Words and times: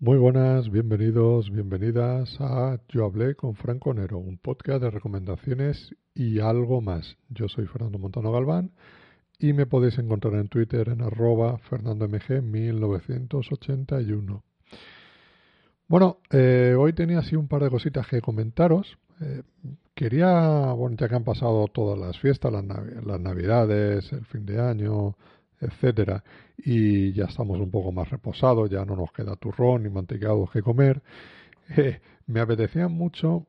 Muy 0.00 0.16
buenas, 0.16 0.70
bienvenidos, 0.70 1.50
bienvenidas 1.50 2.40
a 2.40 2.78
Yo 2.88 3.04
hablé 3.04 3.34
con 3.34 3.56
Franco 3.56 3.92
Nero, 3.92 4.18
un 4.18 4.38
podcast 4.38 4.80
de 4.80 4.92
recomendaciones 4.92 5.92
y 6.14 6.38
algo 6.38 6.80
más. 6.80 7.16
Yo 7.30 7.48
soy 7.48 7.66
Fernando 7.66 7.98
Montano 7.98 8.30
Galván 8.30 8.70
y 9.40 9.54
me 9.54 9.66
podéis 9.66 9.98
encontrar 9.98 10.34
en 10.34 10.46
Twitter 10.46 10.88
en 10.88 11.02
arroba 11.02 11.58
fernandomg1981. 11.68 14.42
Bueno, 15.88 16.18
eh, 16.30 16.76
hoy 16.78 16.92
tenía 16.92 17.18
así 17.18 17.34
un 17.34 17.48
par 17.48 17.64
de 17.64 17.70
cositas 17.70 18.06
que 18.06 18.20
comentaros. 18.20 18.98
Eh, 19.20 19.42
quería, 19.96 20.74
bueno, 20.74 20.94
ya 20.96 21.08
que 21.08 21.16
han 21.16 21.24
pasado 21.24 21.66
todas 21.66 21.98
las 21.98 22.16
fiestas, 22.20 22.52
las, 22.52 22.64
las 23.04 23.20
navidades, 23.20 24.12
el 24.12 24.24
fin 24.26 24.46
de 24.46 24.60
año, 24.60 25.16
etcétera, 25.60 26.22
y 26.56 27.12
ya 27.12 27.24
estamos 27.24 27.58
un 27.58 27.70
poco 27.70 27.92
más 27.92 28.10
reposados, 28.10 28.70
ya 28.70 28.84
no 28.84 28.96
nos 28.96 29.12
queda 29.12 29.36
turrón 29.36 29.82
ni 29.82 29.90
mantecados 29.90 30.50
que 30.50 30.62
comer, 30.62 31.02
eh, 31.76 32.00
me 32.26 32.40
apetecía 32.40 32.88
mucho 32.88 33.46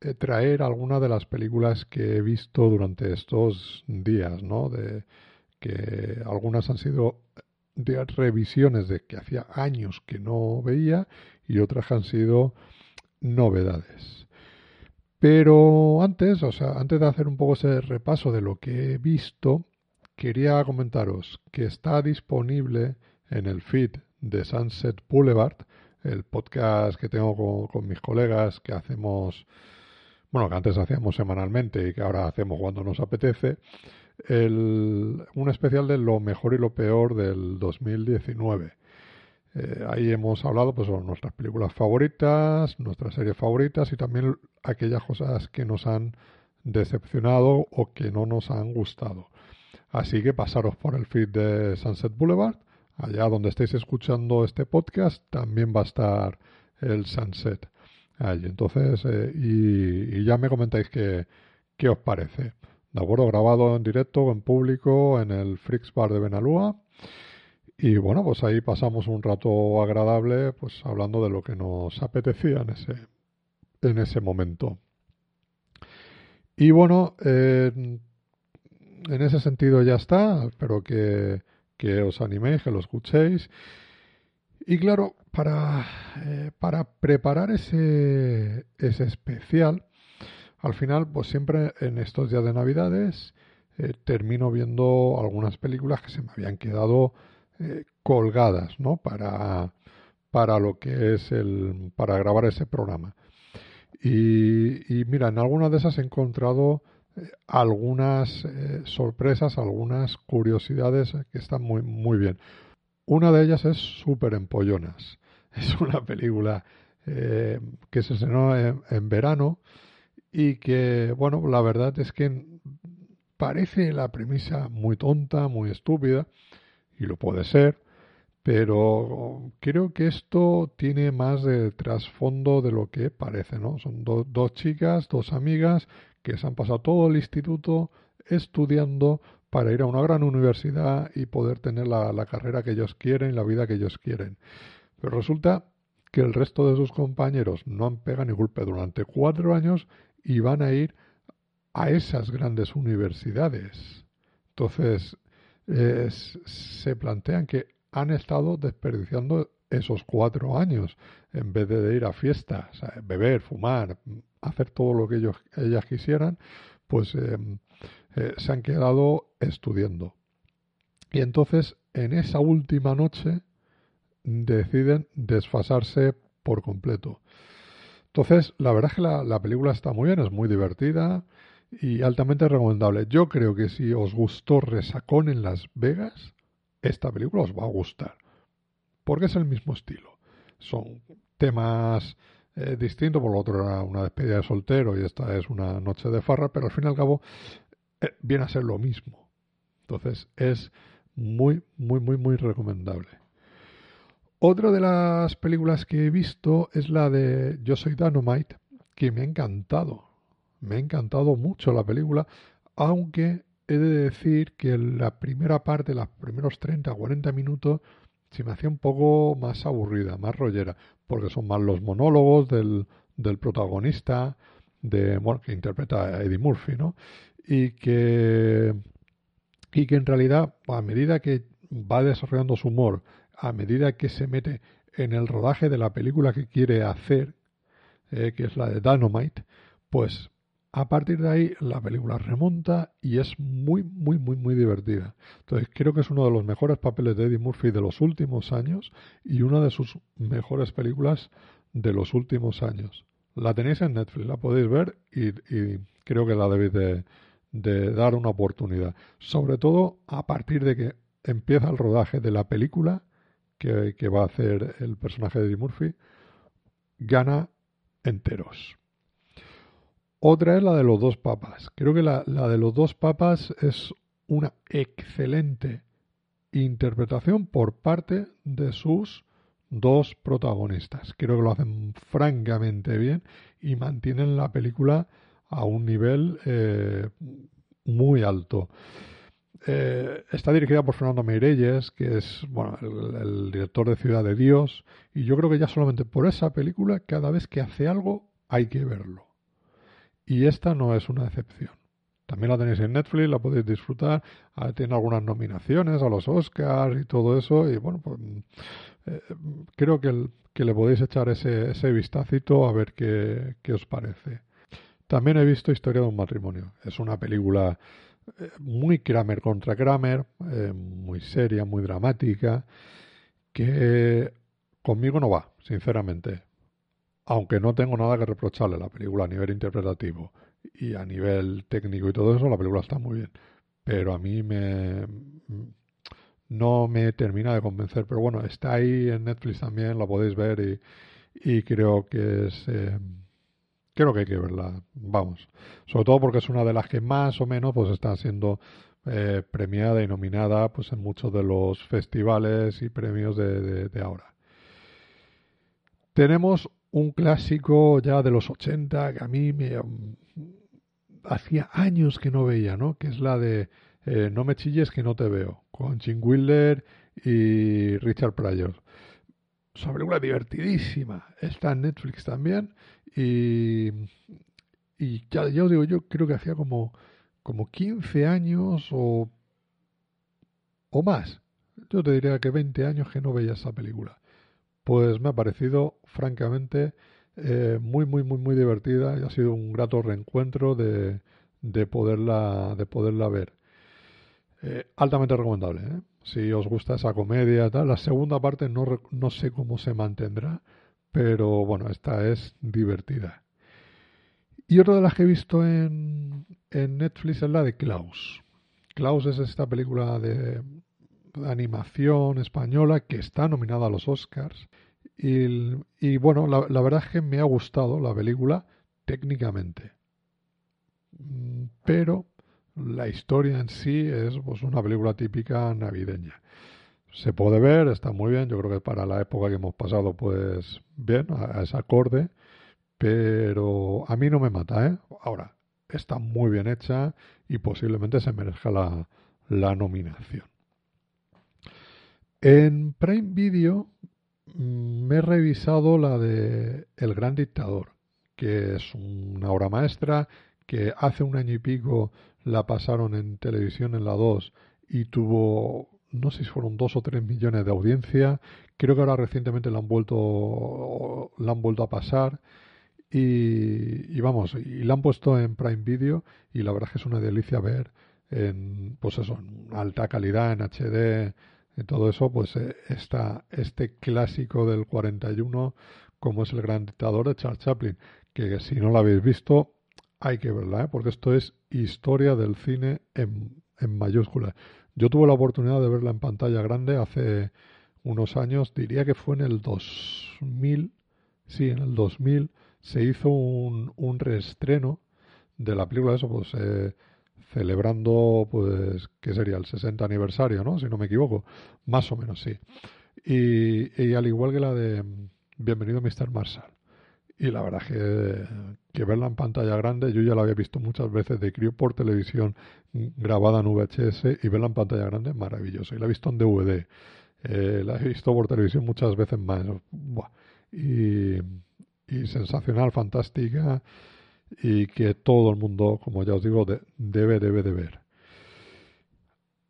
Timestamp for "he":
2.16-2.20, 18.92-18.98, 105.98-106.02, 206.06-206.10, 213.66-213.78, 315.36-315.44, 405.24-405.26, 445.16-445.22, 516.06-516.08, 517.96-518.08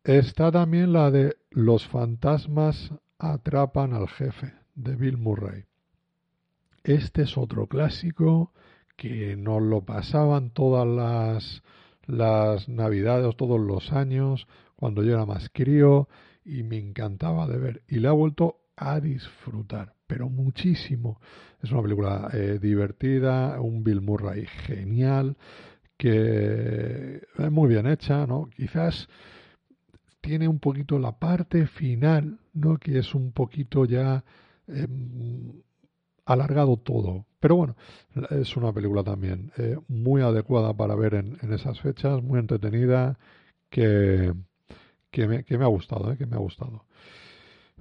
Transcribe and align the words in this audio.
Está 0.03 0.51
también 0.51 0.93
la 0.93 1.09
de 1.09 1.35
Los 1.49 1.87
fantasmas 1.87 2.91
atrapan 3.17 3.93
al 3.93 4.07
jefe, 4.07 4.53
de 4.75 4.95
Bill 4.95 5.17
Murray. 5.17 5.65
Este 6.83 7.23
es 7.23 7.37
otro 7.37 7.65
clásico 7.67 8.53
que 8.95 9.35
nos 9.35 9.61
lo 9.63 9.83
pasaban 9.83 10.51
todas 10.51 10.87
las, 10.87 11.63
las 12.05 12.69
navidades, 12.69 13.35
todos 13.35 13.59
los 13.59 13.91
años, 13.91 14.47
cuando 14.75 15.01
yo 15.01 15.13
era 15.13 15.25
más 15.25 15.49
crío, 15.51 16.07
y 16.43 16.61
me 16.61 16.77
encantaba 16.77 17.47
de 17.47 17.57
ver. 17.57 17.83
Y 17.87 17.95
le 17.95 18.07
ha 18.07 18.11
vuelto 18.11 18.57
a 18.75 18.99
disfrutar, 18.99 19.94
pero 20.07 20.29
muchísimo. 20.29 21.19
Es 21.61 21.71
una 21.71 21.81
película 21.81 22.29
eh, 22.33 22.59
divertida, 22.61 23.59
un 23.59 23.83
Bill 23.83 24.01
Murray 24.01 24.45
genial, 24.45 25.37
que 25.97 27.21
es 27.37 27.51
muy 27.51 27.69
bien 27.69 27.87
hecha, 27.87 28.25
¿no? 28.27 28.49
Quizás 28.55 29.07
tiene 30.21 30.47
un 30.47 30.59
poquito 30.59 30.99
la 30.99 31.17
parte 31.17 31.67
final, 31.67 32.39
¿no? 32.53 32.77
Que 32.77 32.99
es 32.99 33.15
un 33.15 33.31
poquito 33.31 33.85
ya 33.85 34.23
em, 34.67 35.61
alargado 36.25 36.77
todo. 36.77 37.25
Pero 37.39 37.55
bueno, 37.55 37.75
es 38.31 38.57
una 38.57 38.73
película 38.73 39.03
también 39.03 39.51
eh, 39.57 39.77
muy 39.87 40.21
adecuada 40.21 40.73
para 40.73 40.95
ver 40.95 41.15
en, 41.15 41.37
esas 41.53 41.79
fechas, 41.79 42.23
muy 42.23 42.39
entretenida, 42.39 43.17
que, 43.69 44.33
que, 45.11 45.27
me, 45.27 45.43
que 45.43 45.57
me 45.57 45.65
ha 45.65 45.67
gustado, 45.67 46.11
¿eh? 46.11 46.17
que 46.17 46.25
me 46.25 46.35
ha 46.35 46.39
gustado 46.39 46.85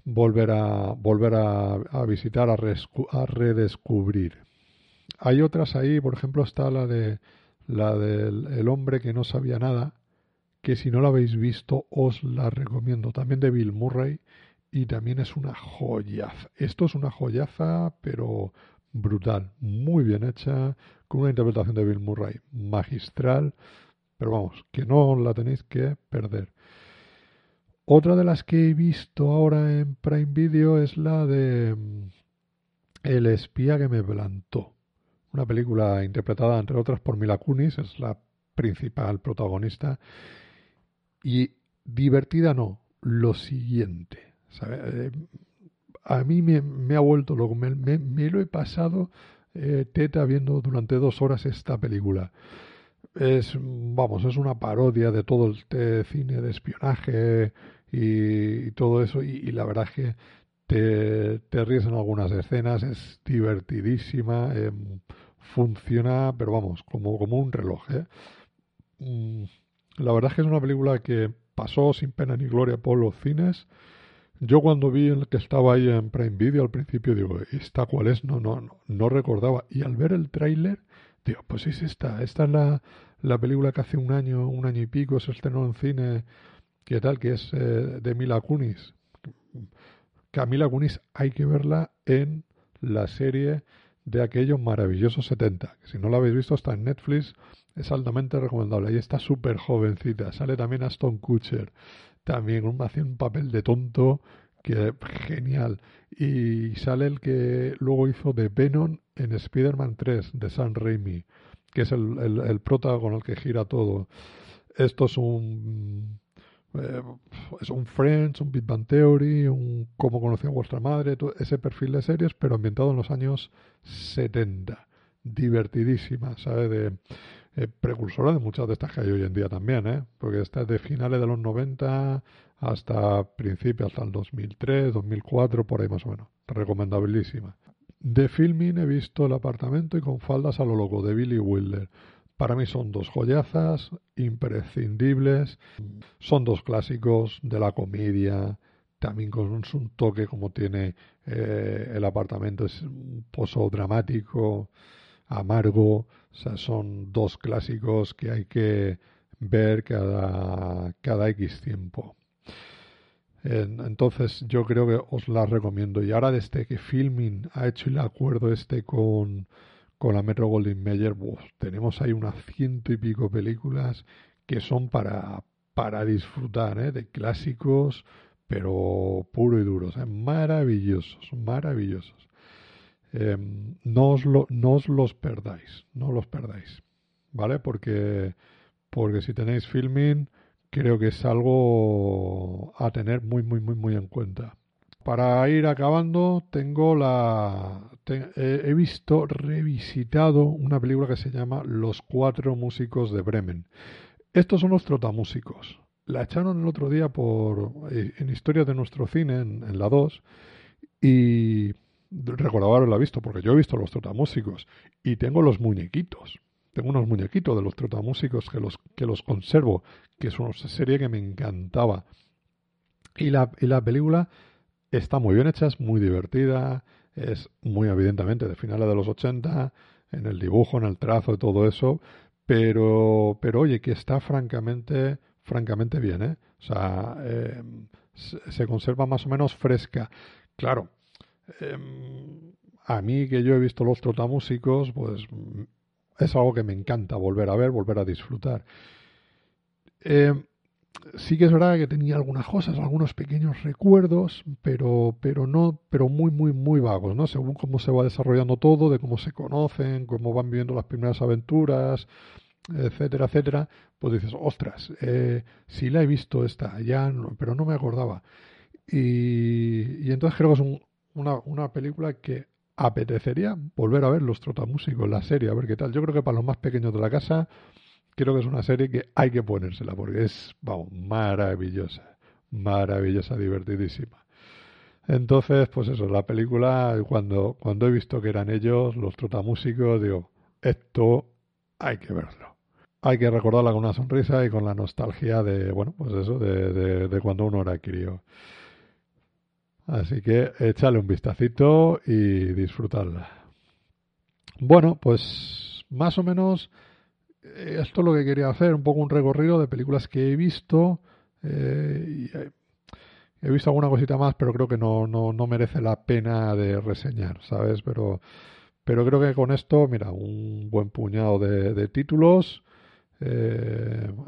volver 0.04 0.50
a 0.50 0.92
volver 0.92 1.34
a, 1.34 2.04
visitar, 2.06 2.50
a, 2.50 2.54
a, 2.54 3.26
redescubrir. 3.26 4.38
Hay 5.18 5.40
otras 5.40 5.76
ahí, 5.76 6.00
por 6.00 6.14
ejemplo, 6.14 6.42
está 6.42 6.70
la 6.70 6.86
de 6.86 7.18
la 7.66 7.96
del 7.96 8.46
el 8.58 8.68
hombre 8.68 9.00
que 9.00 9.14
no 9.14 9.24
sabía 9.24 9.58
nada, 9.58 9.94
que 10.62 10.76
si 10.76 10.90
no 10.90 11.00
la 11.00 11.08
habéis 11.08 11.36
visto 11.36 11.86
os 11.90 12.22
la 12.22 12.50
recomiendo, 12.50 13.12
también 13.12 13.40
de 13.40 13.50
Bill 13.50 13.72
Murray 13.72 14.20
y 14.70 14.86
también 14.86 15.20
es 15.20 15.36
una 15.36 15.54
joyaza. 15.54 16.50
Esto 16.56 16.86
es 16.86 16.94
una 16.94 17.10
joyaza, 17.10 17.94
pero 18.00 18.52
brutal, 18.92 19.52
muy 19.60 20.04
bien 20.04 20.24
hecha, 20.24 20.76
con 21.08 21.22
una 21.22 21.30
interpretación 21.30 21.74
de 21.74 21.84
Bill 21.84 22.00
Murray 22.00 22.40
magistral, 22.50 23.54
pero 24.16 24.32
vamos, 24.32 24.64
que 24.72 24.86
no 24.86 25.16
la 25.16 25.34
tenéis 25.34 25.62
que 25.64 25.96
perder. 26.08 26.53
Otra 27.86 28.16
de 28.16 28.24
las 28.24 28.44
que 28.44 28.70
he 28.70 28.74
visto 28.74 29.30
ahora 29.30 29.78
en 29.78 29.96
Prime 29.96 30.32
Video 30.32 30.82
es 30.82 30.96
la 30.96 31.26
de 31.26 31.74
mm, 31.74 32.08
El 33.02 33.26
espía 33.26 33.76
que 33.76 33.88
me 33.88 34.02
plantó. 34.02 34.72
Una 35.32 35.44
película 35.44 36.02
interpretada, 36.02 36.58
entre 36.58 36.78
otras, 36.78 37.00
por 37.00 37.18
Mila 37.18 37.36
Kunis, 37.36 37.76
es 37.78 37.98
la 37.98 38.18
principal 38.54 39.20
protagonista. 39.20 39.98
Y 41.22 41.50
divertida 41.84 42.54
no, 42.54 42.80
lo 43.02 43.34
siguiente. 43.34 44.18
Eh, 44.62 45.10
a 46.04 46.24
mí 46.24 46.40
me, 46.40 46.96
ha 46.96 47.00
vuelto 47.00 47.34
loco, 47.34 47.54
me, 47.54 47.70
me, 47.70 48.30
lo 48.30 48.40
he 48.40 48.46
pasado 48.46 49.10
eh, 49.52 49.84
teta 49.92 50.24
viendo 50.24 50.60
durante 50.62 50.94
dos 50.94 51.20
horas 51.20 51.44
esta 51.44 51.76
película 51.76 52.32
es 53.14 53.56
vamos 53.60 54.24
es 54.24 54.36
una 54.36 54.58
parodia 54.58 55.10
de 55.10 55.24
todo 55.24 55.46
el 55.46 56.04
cine 56.06 56.40
de 56.40 56.50
espionaje 56.50 57.52
y, 57.92 58.72
todo 58.72 59.02
eso 59.02 59.22
y, 59.22 59.52
la 59.52 59.64
verdad 59.64 59.88
que 59.94 60.16
te, 60.66 61.38
te, 61.38 61.64
ríes 61.64 61.86
en 61.86 61.94
algunas 61.94 62.32
escenas 62.32 62.82
es 62.82 63.20
divertidísima 63.24 64.52
em, 64.54 65.00
funciona 65.38 66.34
pero 66.36 66.52
vamos 66.52 66.82
como 66.82 67.18
como 67.18 67.38
un 67.38 67.52
reloj 67.52 67.82
¿eh? 67.90 68.06
mm, 68.98 69.44
la 69.98 70.12
verdad 70.12 70.32
es 70.32 70.36
que 70.36 70.42
es 70.42 70.48
una 70.48 70.60
película 70.60 70.98
que 71.00 71.32
pasó 71.54 71.92
sin 71.92 72.12
pena 72.12 72.36
ni 72.36 72.46
gloria 72.46 72.76
por 72.76 72.98
los 72.98 73.14
cines. 73.16 73.66
Yo 74.40 74.60
cuando 74.60 74.90
vi 74.90 75.08
el 75.08 75.28
que 75.28 75.36
estaba 75.36 75.74
ahí 75.74 75.88
en 75.88 76.10
Prime 76.10 76.36
Video 76.36 76.62
al 76.62 76.70
principio 76.70 77.14
digo 77.14 77.38
esta 77.52 77.86
cuál 77.86 78.08
es 78.08 78.24
no 78.24 78.40
no 78.40 78.60
no, 78.60 78.78
no 78.88 79.08
recordaba. 79.08 79.64
Y 79.70 79.82
al 79.82 79.96
ver 79.96 80.12
el 80.12 80.30
tráiler 80.30 80.80
Digo, 81.24 81.42
pues 81.46 81.66
es 81.66 81.82
esta. 81.82 82.22
Esta 82.22 82.44
es 82.44 82.50
la, 82.50 82.82
la, 83.22 83.38
película 83.38 83.72
que 83.72 83.80
hace 83.80 83.96
un 83.96 84.12
año, 84.12 84.48
un 84.48 84.66
año 84.66 84.82
y 84.82 84.86
pico 84.86 85.20
se 85.20 85.32
estrenó 85.32 85.64
en 85.64 85.74
cine, 85.74 86.24
que 86.84 87.00
tal, 87.00 87.18
que 87.18 87.32
es 87.32 87.50
eh, 87.54 87.56
de 87.56 88.14
Mila 88.14 88.40
Kunis. 88.40 88.94
Que 90.30 90.40
a 90.40 90.46
Mila 90.46 90.68
Kunis 90.68 91.00
hay 91.14 91.30
que 91.30 91.46
verla 91.46 91.92
en 92.04 92.44
la 92.80 93.06
serie 93.06 93.62
de 94.04 94.22
aquellos 94.22 94.60
maravillosos 94.60 95.26
70. 95.26 95.76
Que 95.80 95.88
si 95.88 95.98
no 95.98 96.10
la 96.10 96.18
habéis 96.18 96.34
visto, 96.34 96.54
está 96.54 96.74
en 96.74 96.84
Netflix. 96.84 97.34
Es 97.74 97.90
altamente 97.90 98.38
recomendable. 98.38 98.92
Y 98.92 98.96
está 98.96 99.18
súper 99.18 99.56
jovencita. 99.56 100.32
Sale 100.32 100.56
también 100.56 100.82
Aston 100.82 101.18
Kutcher. 101.18 101.72
También 102.24 102.76
hace 102.80 103.02
un 103.02 103.16
papel 103.16 103.50
de 103.50 103.62
tonto 103.62 104.20
que 104.62 104.92
genial. 105.26 105.80
Y 106.10 106.74
sale 106.76 107.06
el 107.06 107.20
que 107.20 107.74
luego 107.78 108.08
hizo 108.08 108.32
de 108.32 108.48
Venom 108.48 108.98
en 109.16 109.32
Spider-Man 109.32 109.96
3 109.96 110.30
de 110.34 110.50
Sam 110.50 110.74
Raimi, 110.74 111.24
que 111.72 111.82
es 111.82 111.92
el, 111.92 112.18
el, 112.18 112.40
el 112.40 112.60
prota 112.60 112.98
con 112.98 113.14
el 113.14 113.22
que 113.22 113.36
gira 113.36 113.64
todo. 113.64 114.08
Esto 114.76 115.06
es 115.06 115.16
un 115.16 116.20
eh, 116.74 117.02
es 117.60 117.70
un 117.70 117.86
Friends, 117.86 118.40
un 118.40 118.50
Big 118.50 118.64
Bang 118.64 118.86
Theory, 118.86 119.46
un 119.46 119.88
Cómo 119.96 120.20
conocí 120.20 120.46
a 120.46 120.50
vuestra 120.50 120.80
madre, 120.80 121.16
ese 121.38 121.58
perfil 121.58 121.92
de 121.92 122.02
series, 122.02 122.34
pero 122.34 122.56
ambientado 122.56 122.90
en 122.90 122.96
los 122.96 123.10
años 123.10 123.50
70. 123.82 124.88
Divertidísima, 125.22 126.36
¿sabes? 126.38 126.70
De, 126.70 126.92
eh, 127.56 127.68
precursora 127.68 128.32
de 128.32 128.40
muchas 128.40 128.66
de 128.66 128.72
estas 128.72 128.92
que 128.92 129.00
hay 129.02 129.10
hoy 129.10 129.22
en 129.22 129.32
día 129.32 129.48
también, 129.48 129.86
¿eh? 129.86 130.04
Porque 130.18 130.40
esta 130.40 130.62
es 130.62 130.66
de 130.68 130.78
finales 130.80 131.20
de 131.20 131.26
los 131.26 131.38
90 131.38 132.22
hasta 132.58 133.24
principios, 133.36 133.90
hasta 133.90 134.04
el 134.04 134.12
2003, 134.12 134.92
2004, 134.92 135.64
por 135.64 135.80
ahí 135.80 135.88
más 135.88 136.04
o 136.04 136.10
menos. 136.10 136.28
Recomendabilísima. 136.48 137.56
De 138.04 138.28
filming 138.28 138.76
he 138.76 138.84
visto 138.84 139.24
El 139.24 139.32
apartamento 139.32 139.96
y 139.96 140.02
con 140.02 140.20
faldas 140.20 140.60
a 140.60 140.64
lo 140.66 140.76
loco 140.76 141.00
de 141.00 141.14
Billy 141.14 141.38
Wilder. 141.38 141.88
Para 142.36 142.54
mí 142.54 142.66
son 142.66 142.92
dos 142.92 143.08
joyazas 143.08 143.90
imprescindibles. 144.14 145.58
Son 146.18 146.44
dos 146.44 146.62
clásicos 146.62 147.40
de 147.42 147.58
la 147.58 147.72
comedia, 147.72 148.58
también 148.98 149.30
con 149.30 149.50
un 149.50 149.90
toque 149.96 150.26
como 150.26 150.50
tiene 150.50 150.94
eh, 151.24 151.92
el 151.94 152.04
apartamento, 152.04 152.66
es 152.66 152.82
un 152.82 153.24
pozo 153.30 153.70
dramático, 153.70 154.68
amargo. 155.26 156.06
O 156.30 156.34
sea, 156.34 156.58
son 156.58 157.10
dos 157.10 157.38
clásicos 157.38 158.12
que 158.12 158.30
hay 158.30 158.44
que 158.44 158.98
ver 159.38 159.82
cada, 159.82 160.92
cada 161.00 161.30
X 161.30 161.62
tiempo. 161.62 162.14
Entonces 163.44 164.42
yo 164.48 164.64
creo 164.64 164.86
que 164.86 164.98
os 165.10 165.28
la 165.28 165.44
recomiendo. 165.44 166.02
Y 166.02 166.12
ahora 166.12 166.32
desde 166.32 166.66
que 166.66 166.78
Filming 166.78 167.48
ha 167.52 167.68
hecho 167.68 167.90
el 167.90 167.98
acuerdo 167.98 168.50
este 168.50 168.84
con, 168.84 169.46
con 169.98 170.14
la 170.14 170.22
Metro 170.22 170.46
Goldwyn 170.46 170.82
Mayer, 170.82 171.14
tenemos 171.58 172.00
ahí 172.00 172.12
unas 172.12 172.34
ciento 172.56 172.92
y 172.92 172.96
pico 172.96 173.30
películas 173.30 174.04
que 174.46 174.60
son 174.60 174.88
para, 174.88 175.44
para 175.74 176.04
disfrutar, 176.06 176.78
¿eh? 176.78 176.92
de 176.92 177.06
clásicos, 177.08 178.04
pero 178.46 179.26
puro 179.32 179.60
y 179.60 179.64
duros, 179.64 179.96
¿eh? 179.96 180.06
maravillosos, 180.06 181.32
maravillosos. 181.34 182.28
Em, 183.12 183.76
no, 183.84 184.10
os 184.10 184.24
lo, 184.24 184.46
no 184.48 184.72
os 184.72 184.88
los 184.88 185.14
perdáis, 185.14 185.86
no 185.92 186.12
los 186.12 186.26
perdáis, 186.26 186.82
¿vale? 187.32 187.58
Porque, 187.58 188.34
porque 188.90 189.22
si 189.22 189.34
tenéis 189.34 189.66
filming 189.68 190.28
creo 190.74 190.98
que 190.98 191.08
es 191.08 191.24
algo 191.24 192.72
a 192.76 192.90
tener 192.90 193.22
muy, 193.22 193.44
muy, 193.44 193.60
muy, 193.60 193.76
muy 193.76 193.94
en 193.94 194.08
cuenta. 194.08 194.56
Para 195.04 195.48
ir 195.48 195.66
acabando, 195.66 196.44
tengo 196.50 196.96
la. 196.96 197.90
he 198.06 198.74
visto, 198.74 199.26
revisitado 199.26 200.44
una 200.44 200.80
película 200.80 201.06
que 201.06 201.16
se 201.16 201.30
llama 201.30 201.62
Los 201.64 202.02
Cuatro 202.02 202.56
Músicos 202.56 203.12
de 203.12 203.22
Bremen. 203.22 203.66
Estos 204.32 204.62
son 204.62 204.70
los 204.70 204.84
trotamúsicos. 204.84 205.78
La 206.06 206.22
echaron 206.22 206.60
el 206.60 206.66
otro 206.66 206.90
día 206.90 207.08
por 207.08 207.92
eh, 207.92 208.12
en 208.18 208.30
Historia 208.30 208.64
de 208.64 208.74
nuestro 208.74 209.06
cine, 209.06 209.40
en, 209.40 209.78
la 209.78 209.88
2, 209.88 210.22
y 211.00 211.72
recordaba 212.10 212.78
haberla 212.78 212.98
visto, 212.98 213.20
porque 213.20 213.42
yo 213.42 213.52
he 213.52 213.56
visto 213.56 213.76
los 213.76 213.92
trotamúsicos 213.92 214.66
y 215.04 215.16
tengo 215.16 215.40
los 215.40 215.60
muñequitos. 215.60 216.40
Tengo 216.74 216.90
unos 216.90 217.06
muñequitos 217.06 217.56
de 217.56 217.62
los 217.62 217.74
trotamúsicos 217.74 218.50
que 218.50 218.60
los, 218.60 218.78
que 218.96 219.06
los 219.06 219.22
conservo, 219.22 219.82
que 220.18 220.28
es 220.28 220.38
una 220.38 220.52
serie 220.52 220.98
que 220.98 221.08
me 221.08 221.18
encantaba. 221.18 222.04
Y 223.16 223.30
la, 223.30 223.50
y 223.60 223.66
la 223.66 223.82
película 223.82 224.28
está 224.90 225.18
muy 225.18 225.36
bien 225.36 225.46
hecha, 225.46 225.66
es 225.66 225.80
muy 225.80 226.00
divertida, 226.00 226.84
es 227.14 227.48
muy 227.62 227.88
evidentemente 227.88 228.48
de 228.48 228.56
finales 228.56 228.88
de 228.88 228.94
los 228.94 229.08
80, 229.08 229.72
en 230.10 230.26
el 230.26 230.38
dibujo, 230.38 230.78
en 230.78 230.84
el 230.84 230.98
trazo 230.98 231.34
y 231.34 231.38
todo 231.38 231.66
eso, 231.66 232.00
pero, 232.46 233.38
pero 233.40 233.60
oye, 233.60 233.80
que 233.80 233.92
está 233.92 234.20
francamente, 234.20 235.18
francamente 235.42 235.98
bien, 236.00 236.22
¿eh? 236.22 236.36
O 236.58 236.62
sea, 236.62 237.16
em, 237.24 237.86
se, 238.14 238.66
conserva 238.66 239.06
más 239.06 239.26
o 239.26 239.28
menos 239.28 239.54
fresca. 239.54 240.10
Claro, 240.56 240.88
em, 241.60 242.52
a 242.86 243.02
mí 243.02 243.28
que 243.28 243.42
yo 243.42 243.54
he 243.54 243.58
visto 243.58 243.84
los 243.84 244.00
trotamúsicos, 244.00 244.92
pues 244.92 245.26
es 246.18 246.34
algo 246.36 246.54
que 246.54 246.62
me 246.62 246.72
encanta 246.72 247.16
volver 247.16 247.50
a 247.50 247.56
ver, 247.56 247.70
volver 247.70 247.98
a 247.98 248.04
disfrutar. 248.04 248.64
Eh, 250.00 250.34
sí 251.16 251.36
que 251.38 251.46
es 251.46 251.52
verdad 251.52 251.76
que 251.76 251.86
tenía 251.86 252.16
algunas 252.16 252.46
cosas, 252.46 252.78
algunos 252.78 253.14
pequeños 253.14 253.62
recuerdos, 253.62 254.44
pero, 254.62 255.16
pero 255.20 255.46
no, 255.46 255.80
pero 255.90 256.08
muy, 256.08 256.30
muy, 256.30 256.52
muy 256.52 256.80
vagos, 256.80 257.16
¿no? 257.16 257.26
Según 257.26 257.54
cómo 257.54 257.78
se 257.78 257.90
va 257.90 258.04
desarrollando 258.04 258.56
todo, 258.56 258.90
de 258.90 258.98
cómo 258.98 259.18
se 259.18 259.32
conocen, 259.32 260.06
cómo 260.06 260.32
van 260.32 260.50
viviendo 260.50 260.74
las 260.74 260.84
primeras 260.84 261.20
aventuras, 261.22 262.06
etcétera, 262.74 263.26
etcétera, 263.26 263.68
pues 263.98 264.14
dices, 264.14 264.32
ostras, 264.38 264.92
eh, 265.00 265.44
sí 265.66 265.90
la 265.90 266.02
he 266.02 266.06
visto 266.06 266.44
esta, 266.44 266.80
ya, 266.80 267.12
pero 267.38 267.54
no 267.54 267.64
me 267.64 267.74
acordaba. 267.74 268.22
Y, 268.86 270.06
y 270.06 270.12
entonces 270.12 270.36
creo 270.36 270.54
que 270.54 270.62
es 270.62 270.80
una, 271.14 271.38
una 271.44 271.72
película 271.72 272.14
que 272.14 272.46
apetecería 272.76 273.56
volver 273.76 274.04
a 274.04 274.10
ver 274.10 274.22
los 274.22 274.40
trotamúsicos, 274.40 275.08
la 275.08 275.22
serie, 275.22 275.50
a 275.50 275.54
ver 275.54 275.66
qué 275.66 275.76
tal. 275.76 275.92
Yo 275.92 276.02
creo 276.02 276.14
que 276.14 276.22
para 276.22 276.36
los 276.36 276.44
más 276.44 276.56
pequeños 276.56 276.92
de 276.92 277.00
la 277.00 277.10
casa 277.10 277.48
creo 278.16 278.34
que 278.34 278.40
es 278.40 278.46
una 278.46 278.62
serie 278.62 278.90
que 278.90 279.10
hay 279.14 279.30
que 279.30 279.42
ponérsela 279.42 279.94
porque 279.94 280.24
es, 280.24 280.54
vamos, 280.60 280.90
maravillosa, 280.92 282.16
maravillosa, 282.50 283.36
divertidísima. 283.36 284.24
Entonces, 285.06 285.68
pues 285.68 285.88
eso, 285.88 286.08
la 286.08 286.24
película, 286.24 286.96
cuando, 287.06 287.56
cuando 287.58 287.86
he 287.86 287.90
visto 287.90 288.20
que 288.22 288.30
eran 288.30 288.50
ellos, 288.50 288.96
los 288.96 289.14
trotamúsicos, 289.16 290.00
digo, 290.02 290.30
esto 290.62 291.26
hay 291.78 291.98
que 291.98 292.12
verlo. 292.12 292.56
Hay 293.02 293.18
que 293.18 293.30
recordarla 293.30 293.72
con 293.72 293.84
una 293.84 293.92
sonrisa 293.92 294.44
y 294.46 294.50
con 294.50 294.64
la 294.64 294.74
nostalgia 294.74 295.42
de, 295.42 295.70
bueno, 295.72 295.94
pues 295.96 296.14
eso, 296.14 296.38
de, 296.38 297.08
de, 297.08 297.20
cuando 297.20 297.44
uno 297.44 297.60
era 297.60 297.78
crío. 297.78 298.22
Así 299.86 300.22
que 300.22 300.52
échale 300.58 300.98
un 300.98 301.06
vistacito 301.06 302.00
y 302.06 302.52
disfrutarla. 302.54 303.28
Bueno, 304.60 304.98
pues 305.00 305.84
más 305.90 306.16
o 306.18 306.22
menos 306.22 306.70
eh, 307.42 307.78
esto 307.80 308.00
es 308.00 308.04
lo 308.04 308.14
que 308.14 308.24
quería 308.24 308.48
hacer, 308.48 308.74
un 308.74 308.82
poco 308.82 309.00
un 309.00 309.10
recorrido 309.10 309.58
de 309.58 309.68
películas 309.68 310.08
que 310.08 310.32
he 310.32 310.36
visto. 310.36 311.00
Eh, 311.42 312.50
he 313.42 313.50
visto 313.50 313.70
alguna 313.70 313.88
cosita 313.88 314.16
más, 314.16 314.34
pero 314.36 314.52
creo 314.52 314.68
que 314.68 314.78
no, 314.78 315.06
no, 315.06 315.32
no 315.32 315.46
merece 315.46 315.80
la 315.80 316.04
pena 316.04 316.54
de 316.56 316.80
reseñar, 316.80 317.40
¿sabes? 317.42 317.82
Pero, 317.82 318.20
pero 318.84 319.04
creo 319.04 319.20
que 319.20 319.34
con 319.34 319.52
esto, 319.52 319.86
mira, 319.86 320.10
un 320.10 320.70
buen 320.70 320.90
puñado 320.90 321.38
de, 321.38 321.88
títulos. 321.88 322.62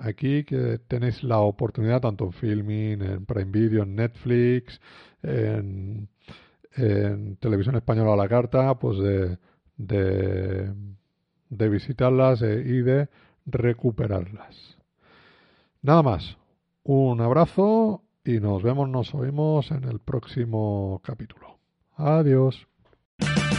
Aquí 0.00 0.45
que 0.45 0.78
tenéis 0.88 1.23
la 1.23 1.38
oportunidad, 1.40 2.00
tanto 2.00 2.25
en 2.26 2.33
Filming, 2.33 3.02
en 3.02 3.26
Prime 3.26 3.50
Video, 3.50 3.83
en 3.83 3.97
Netflix, 3.97 4.81
en, 5.23 6.09
Televisión 7.40 7.76
Española 7.76 8.12
a 8.12 8.16
la 8.16 8.28
Carta, 8.28 8.78
pues 8.78 8.99
de, 8.99 9.38
de 11.49 11.69
visitarlas 11.69 12.43
e, 12.43 12.62
y 12.66 12.83
de 12.83 13.09
recuperarlas. 13.47 14.76
Nada 15.83 16.02
más. 16.02 16.37
Un 16.83 17.21
abrazo 17.21 18.02
y 18.25 18.38
nos 18.40 18.62
vemos, 18.62 18.88
nos 18.88 19.14
oímos 19.14 19.71
en 19.71 19.85
el 19.85 19.99
próximo 19.99 21.00
capítulo. 21.05 21.59
Adiós. 21.97 22.66